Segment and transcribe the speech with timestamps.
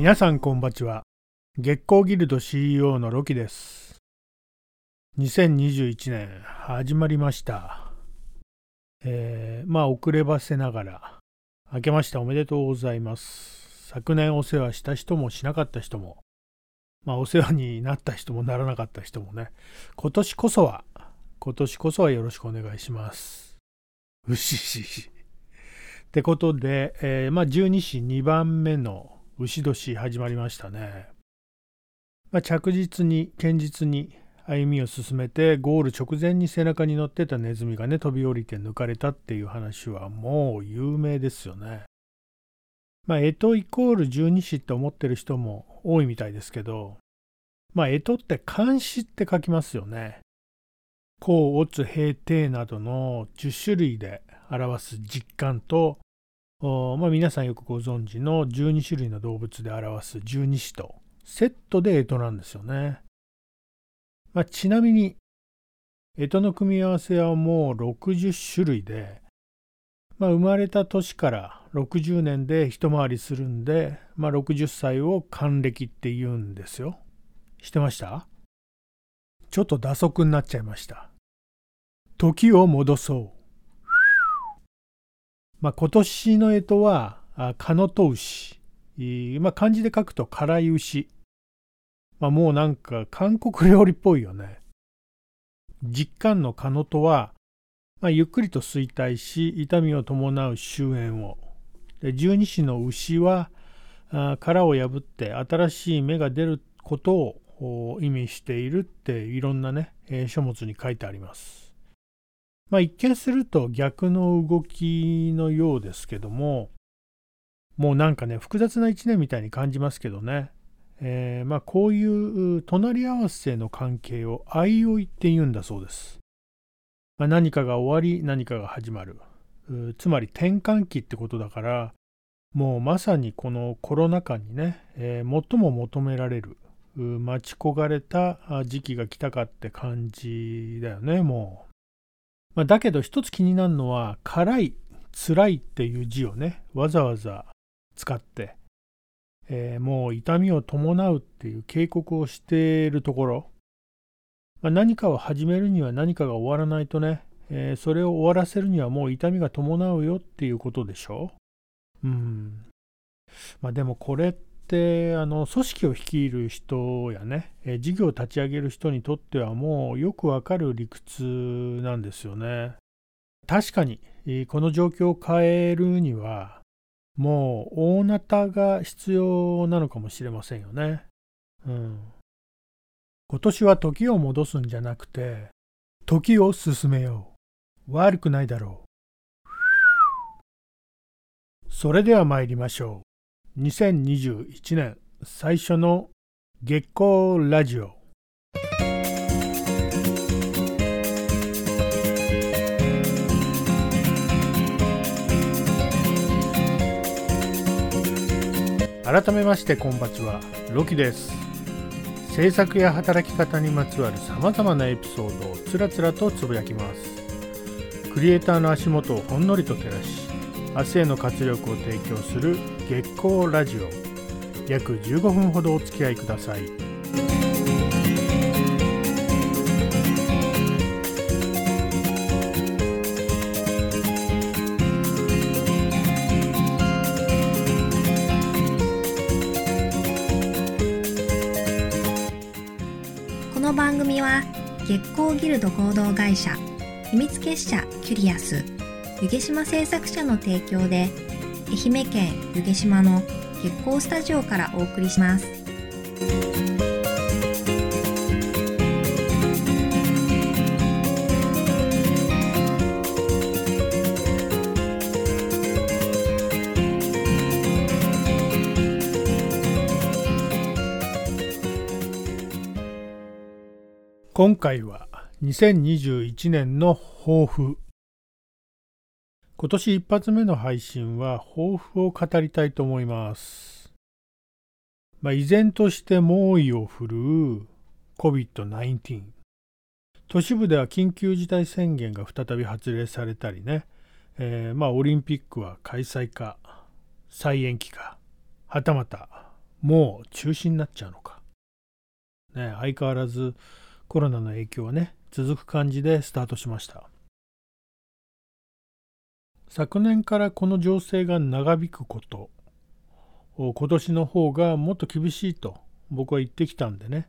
[0.00, 1.02] 皆さんこんばちは。
[1.58, 3.96] 月光ギルド CEO のロキです。
[5.18, 7.90] 2021年始まりました。
[9.04, 11.18] えー、まあ遅ればせながら
[11.72, 13.88] 明けましておめでとうございます。
[13.88, 16.18] 昨年お世話した人もしなかった人も
[17.04, 19.50] まあお世話になった人もならなかった人もね
[19.96, 20.84] 今年こそは
[21.40, 23.56] 今年こそはよろしくお願いします。
[24.28, 25.10] うししし。
[26.06, 31.08] ってことで、えー、まあ12子2番目の牛年始まりましたね。
[32.32, 41.84] まあ、着実に堅実に歩みを進めてゴール直前に背中に乗ってたネズミがね飛び降りて抜かれたっていう話はもう有名ですよね。
[43.06, 46.98] まあ、干支イコール十二支って思ってる人も多いみたいですけど、
[47.74, 50.20] まあ、干支って漢詩って書きますよね。
[51.20, 55.98] 甲、乙、平、定などの10種類で表す実感と
[56.60, 62.98] まあ、皆さんよくご存知の12種類の動物で表す十二支とセットで干支なんですよね。
[64.32, 65.16] まあ、ちなみに
[66.16, 69.22] 干支の組み合わせはもう60種類で、
[70.18, 76.98] まあ、生まれた年から60年で一回りするんで、まあ、60歳を還暦って言うんですよ。
[77.62, 78.26] してました？
[79.50, 81.08] ちょっと打足になっちゃいました。
[82.16, 83.37] 時を戻そう。
[85.60, 87.18] まあ、今年の干支は、
[87.58, 88.60] かのと牛。
[89.40, 91.08] まあ、漢字で書くと辛い牛。
[92.20, 94.60] まあ、もうなんか韓国料理っぽいよね。
[95.82, 97.32] 実感のかのとは、
[98.00, 101.38] まあ、ゆっくりと衰退し、痛みを伴う終焉を。
[102.00, 103.50] で十二支の牛は、
[104.38, 109.92] 殻を破って新しい芽が出ることを意味しているっていろんなね、
[110.28, 111.67] 書物に書いてあります。
[112.70, 116.70] まあ、一見すると逆の動きのようですけども、
[117.76, 120.50] もうなんかね、複雑な一年みたいに感じますけどね。
[121.00, 126.18] えー、まあ、こういう隣り合わせの関係を相追いって言うんだそうです。
[127.18, 129.16] まあ、何かが終わり、何かが始まる。
[129.98, 131.94] つまり転換期ってことだから、
[132.54, 136.56] もうまさにこのコロナ禍にね、えー、最も求められる、
[136.96, 141.67] 待ち焦がれた時期が来たかって感じだよね、もう。
[142.58, 144.74] まあ、だけど一つ気になるのは辛い
[145.12, 147.44] 辛いっていう字をねわざわざ
[147.94, 148.56] 使って、
[149.48, 153.46] えー、もう痛みを伴うっていう警告をしているところ、
[154.60, 161.30] まあ、何かを始めるには何かが終わらないとね、えー、それを終わらせるにはもう痛みが伴うよっていうことでしょ
[162.02, 162.08] う。
[162.08, 162.64] ん。
[163.62, 172.74] まあでもこれってってあの組織を率いる人やね、事業を立ち上げる人にとってはもうよくわかる理屈なんですよね。
[173.46, 173.98] 確かに
[174.46, 176.60] この状況を変えるには
[177.16, 181.02] もう大なたが必要なのかもしれませんよね。
[181.66, 182.00] うん。
[183.30, 185.48] 今年は時を戻すんじゃなくて
[186.04, 187.32] 時を進めよ
[187.88, 187.94] う。
[187.96, 188.88] 悪くないだろう。
[191.70, 193.07] それでは参りましょう。
[193.60, 196.10] 2021年最初の
[196.62, 197.90] 月光ラジオ。
[209.04, 210.40] 改めましてこんばちは
[210.72, 211.32] ロキです。
[212.30, 218.12] 制作や働き方にまつわるさまざまなエピソードをつらつらとつぶやきます。
[218.14, 220.28] クリエイターの足元をほんのりと照らし
[220.76, 222.56] 明日への活力を提供する
[222.88, 223.90] 月光ラジオ。
[224.66, 226.62] 約15分ほどお付き合いください。
[243.52, 244.42] この番組は
[244.86, 246.54] 月光ギルド合同会社
[247.10, 248.64] 秘密結社キュリアス
[249.20, 251.10] 湯気島製作者の提供で
[251.70, 253.20] 愛媛県湯気島の
[253.62, 255.46] 月光スタジオからお送りします。
[274.32, 275.08] 今回は
[275.42, 277.76] 2021年の抱負。
[279.60, 283.92] 今年一発目の配信は抱負を語りたいと思います。
[285.20, 287.66] まあ、依然として猛威を振るう
[288.18, 289.22] COVID-19。
[290.28, 293.84] 都市部では緊急事態宣言が再び発令されたりね、
[294.38, 296.56] えー、まあオリンピックは開催か、
[297.28, 298.16] 再延期か、
[298.68, 299.28] はたまた
[299.82, 301.40] もう中止になっちゃうのか。
[302.54, 303.56] ね、相変わらず
[304.06, 307.10] コロナの影響はね、続く感じでスタートしました。
[309.68, 312.50] 昨年からこの情勢が長引くこと、
[313.56, 315.76] 今年の方がもっと厳しいと
[316.10, 317.28] 僕は言ってきたんでね、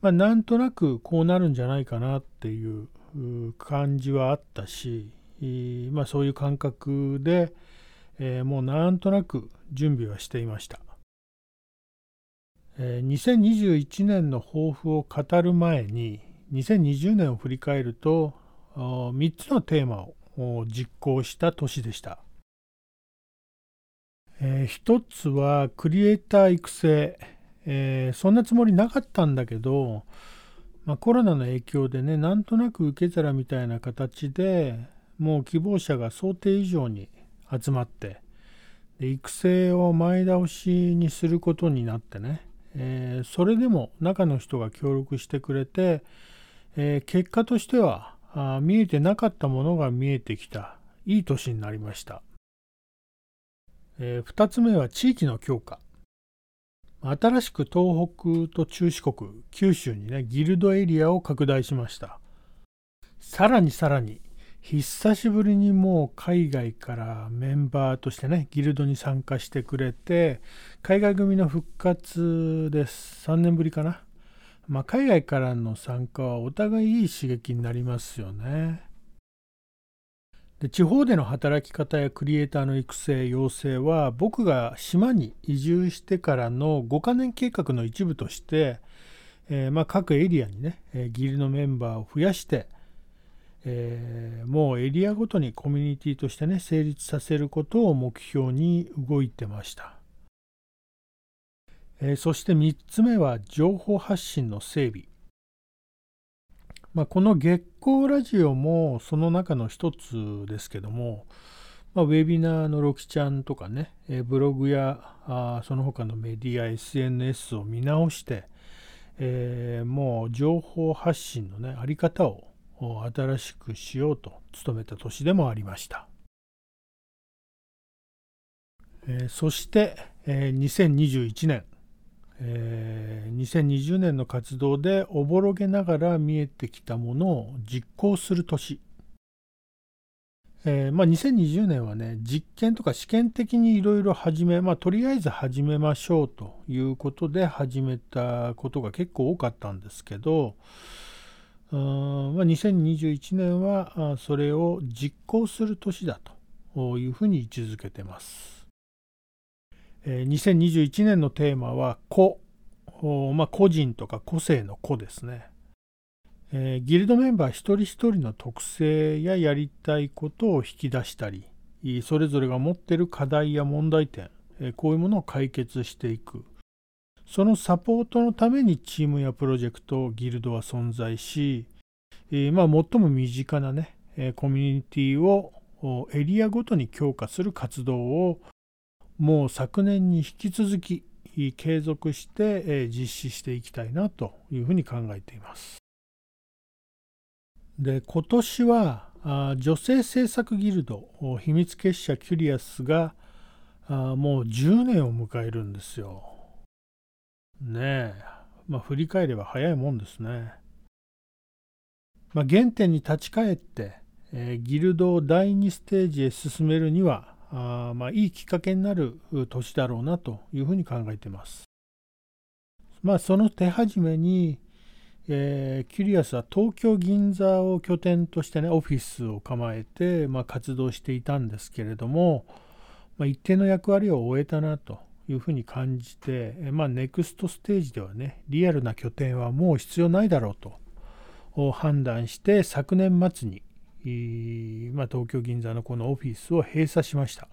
[0.00, 2.88] まあ、なんとなくこうなるんじゃないかなっていう
[3.58, 5.12] 感じはあったし、
[5.92, 7.52] まあ、そういう感覚で、
[8.18, 10.80] えー、もうなんとなく準備はしていました。
[12.78, 16.20] えー、2021年の抱負を語る前に
[16.52, 18.32] 2020年を振り返ると
[18.76, 20.14] 3つのテーマを
[20.66, 22.18] 実行した年でした。
[24.40, 27.18] えー、一つはクリエイター育成、
[27.66, 30.04] えー、そんなつもりなかったんだけど、
[30.86, 34.78] まあ、コロナの影響でねなんとなく受け皿みたいな形で
[35.18, 37.10] もう希望者が想定以上に
[37.52, 38.22] 集まって
[38.98, 42.40] で育成を前倒しにすることになってね、
[42.74, 46.02] えー、それでも中の人が協力してくれて、
[46.76, 52.22] えー、結果としてはあ見えてなかったものが見えてきたいい年になりました。
[53.98, 55.78] えー、2つ目は地域の強化。
[57.02, 58.08] 新しく東
[58.48, 59.14] 北と中四国、
[59.50, 62.18] 九州にね、ギルドエリアを拡大しました。
[63.18, 64.20] さらにさらに、
[64.60, 70.42] 久しぶりにもう海外からメンバーとしてね、ギルドに参加してくれて、
[70.82, 73.28] 海外組の復活です。
[73.30, 74.02] 3年ぶりかな。
[74.70, 78.82] まあ、海外からの参加はお互いいい刺激になりますよね。
[80.60, 88.78] で地方での働き方やクリエイターの育成養成は僕が島に移住してからの5カ年計画の一部として、
[89.48, 92.68] えー、まあ、各エリアにね、えー、ギルのメンバーを増やして、
[93.64, 99.94] えー、もうエリアごとにコミュニティとしてね成立させることを目標に動いてました、
[102.02, 105.10] えそして3つ目は情報発信の整備
[106.92, 111.24] まあ、この月光ラジオもその中の一つですけども、
[111.94, 118.44] まあ、ウェビナーのロキちゃんとかね、えブログやあその他のメディア、SNS を見直して、
[119.18, 122.48] えー、もう情報発信のね、あり方を
[123.14, 126.08] 新しくしようと努めた年でもありました。
[129.06, 129.94] えー、そして、
[130.26, 131.64] えー、2021年、
[132.40, 138.80] えー、2020年の活動でおぼろげながら見えてきたものを実行する年。
[140.64, 150.56] えー、まあ、2020年はね、実験とか試験的にいろいろ始め、まあ、とりあえず始めましょうということで始めたことが結構多かったんですけど
[151.72, 156.20] うん、まあ、2021年はそれを実行する年だ
[156.74, 158.59] というふうに位置づけてます。
[160.06, 162.40] 2021年のテーマは個、
[163.34, 165.46] まあ、個人とか個性の個ですね。
[166.52, 171.44] ギルドメンバー一人一人の特性ややりたいことを引き出したり、
[172.02, 174.30] それぞれが持っている課題や問題点、
[174.76, 176.44] こういうものを解決していく。
[177.26, 181.66] そのサポートのためにチームやプロジェクト、ギルドは存在し、
[182.52, 183.96] まあ、最も身近なね、
[184.34, 185.52] コミュニティを
[186.12, 188.40] エリアごとに強化する活動を
[189.20, 191.04] もう昨年に引き続き
[191.54, 195.76] 継続して実施していきたいなというふうに考えています。
[197.78, 199.10] で今年は
[199.58, 203.14] 女性制作ギルド秘密結社キュリアスが
[203.88, 206.24] もう10年を迎えるんですよ。
[207.60, 208.14] ねえ、
[208.68, 210.54] まあ、振り返れば早いもんですね。
[212.32, 213.98] まあ、原点に立ち返って、
[214.32, 221.64] え、ギルドを第2ステージへ進めるにはあまあ、いいきっかけになる年だろうなというふうに考えてます。
[223.02, 224.58] まあ、その手始めに、
[225.28, 232.44] えー、キュリアスは東京銀座を拠点としてねオフィスを構えて、まあ、活動していたんですけれども、
[233.16, 243.62] まあ、一定の役割を終えたなというふうに感じて、まあ、ネクストステージではねリアルな拠点はもう必要ないだろうと判断して昨年末に
[244.04, 247.48] まあ、東京銀座のこのオフィスを閉鎖しました。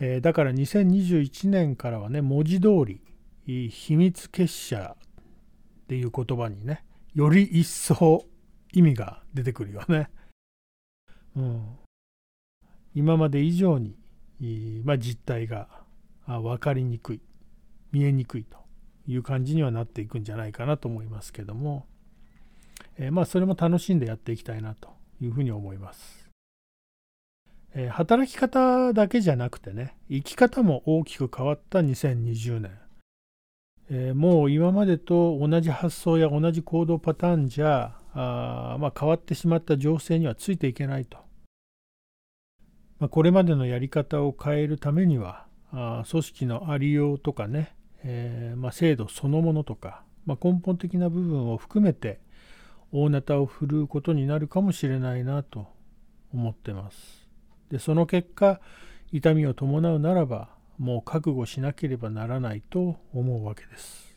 [0.00, 3.00] えー、だから2021年からはね、文字通り、
[3.68, 6.84] 秘密結社っていう言葉にね、
[7.14, 8.24] より一層
[8.72, 10.08] 意味が出てくるよね。
[11.36, 11.78] うん、
[12.94, 13.96] 今まで以上に、
[14.84, 15.84] まあ、実態が
[16.26, 17.20] 分かりにくい、
[17.92, 18.58] 見えにくいと
[19.06, 21.86] いう感じにはなっていくんじゃないかなと思いますけども、
[22.96, 24.93] えー、まあそれも楽しんでやっていきたいなと
[25.24, 26.24] いうふうに思います。
[27.74, 32.78] えー、働き方だけじゃなくてね生き方も大きく変わった2020年、
[33.90, 41.18] えー、もう今までと同じ発想や同じ行動パターンじゃあ、まあ、変わってしまった情勢にはついていけないと、
[43.00, 52.20] まあ、これまでのやり方を変えるためにはあ組織のありようとかね、えー、まあ、制度そのものとか、ま根本的な部分を含めて
[52.96, 55.66] 大なたを振るうことになるかもしれないなと
[56.32, 57.28] 思ってます。
[57.68, 58.60] でその結果
[59.10, 60.48] 痛みを伴うならば
[60.78, 64.16] もう覚悟しなければならないと思うわけです。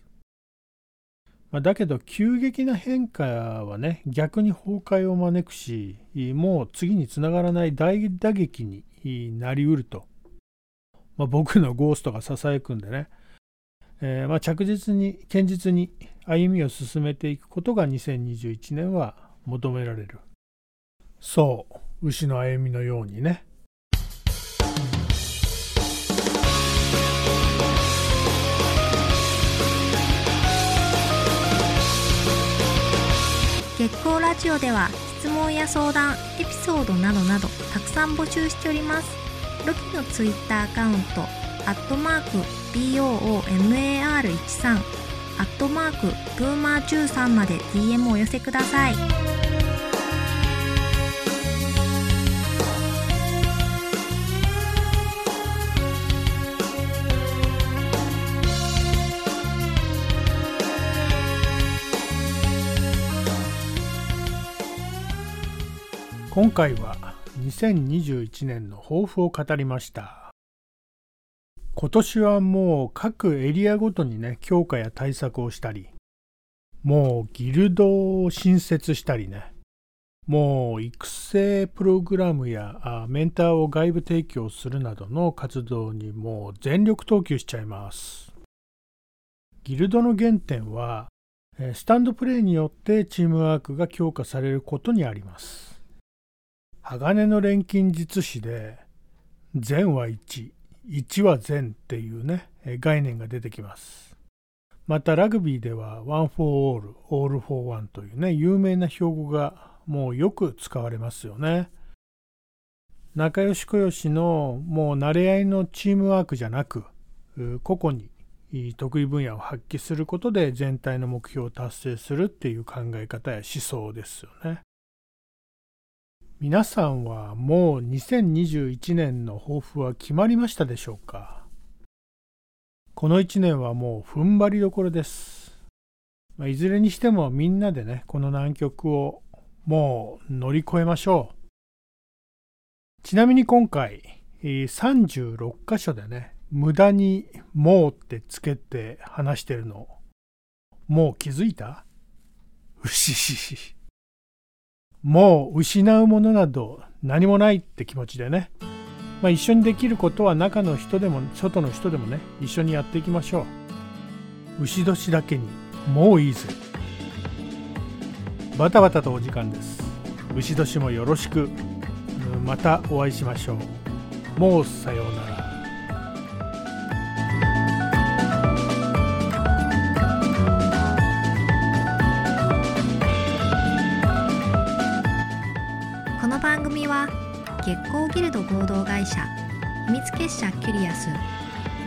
[1.50, 5.98] まあ、だけど急激な変化はね逆に崩壊を招くし
[6.36, 8.84] もう次につながらない大打撃に
[9.40, 10.06] なりうると、
[11.16, 13.08] まあ、僕のゴーストがささやくんでね、
[14.02, 15.92] えー、まあ着実に堅実に
[16.26, 20.20] 歩みを進めていくことが2021年は求められる
[21.20, 21.66] そ
[22.02, 23.44] う牛の歩みのようにね。
[33.78, 34.90] 月光ラジオでは
[35.20, 39.08] 質問や相談エピソードなどなどたくさん募集しております
[39.68, 42.30] ロキのツイッターアカウントアットマーク
[42.78, 44.78] BOOMAR13
[45.40, 46.08] アットマーク
[46.42, 48.96] ブーマー13まで DM をお寄せください。
[66.32, 66.96] 今回は
[67.42, 70.27] 2021年の抱負を語りました
[71.80, 75.90] 今年はもう各エリアごとにね強化や対策をしたり
[76.82, 79.54] もうギルドを新設したりね
[80.26, 88.34] もう育成プログラムやメンターを外部提供するなどの活動にもう全力投球しちゃいます。
[89.64, 91.08] ギルドの原点は
[91.76, 95.80] スタンドプレーによってチームワークが強化されることにあります。
[96.82, 98.80] 鋼の錬金術師で
[99.56, 100.57] 善は1、
[100.90, 104.16] 1は善っていうね、概念が出てきます。
[104.88, 111.70] またラグビーでは One for All, All for One というね、有名な標語がもうよく使われますよね。
[113.16, 116.86] 仲良し小良しのもう慣れ合いのチームワークじゃなく、
[117.64, 118.00] 個々
[118.52, 124.62] に得意分野を発揮することで全体の目標を達成するっていう考え方や思想ですよね。
[126.40, 131.42] 皆さんはもう2021年の抱負は決まりましたでしょうか？
[132.94, 135.58] この1年はもう踏ん張りどころです。
[136.38, 139.24] まあ、いずれにしてもみんなでね、この難局を
[139.66, 141.36] もう乗り越えましょう。
[143.02, 147.26] ちなみに今回、36箇所でね、無駄に
[147.56, 149.88] もうってつけて話してるの、
[150.88, 151.84] もう気づいた？
[152.84, 153.77] うししし。
[155.04, 158.52] もう失うものなど何もないって気持ちでね、
[159.22, 163.46] まあ、一緒にできることは中の人でも外の人でもね一緒にやっていきましょ
[164.60, 164.64] う。
[164.64, 165.48] 牛年だけに
[165.94, 166.50] もういいぜ。
[168.58, 169.84] バタバタとお時間です。
[170.36, 171.50] 牛年もよろしく。
[172.44, 173.58] またお会いしましょ
[174.38, 174.40] う。
[174.40, 175.37] もうさようなら。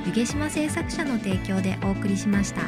[0.06, 2.62] 湯毛島製作者の提供でお送りしました。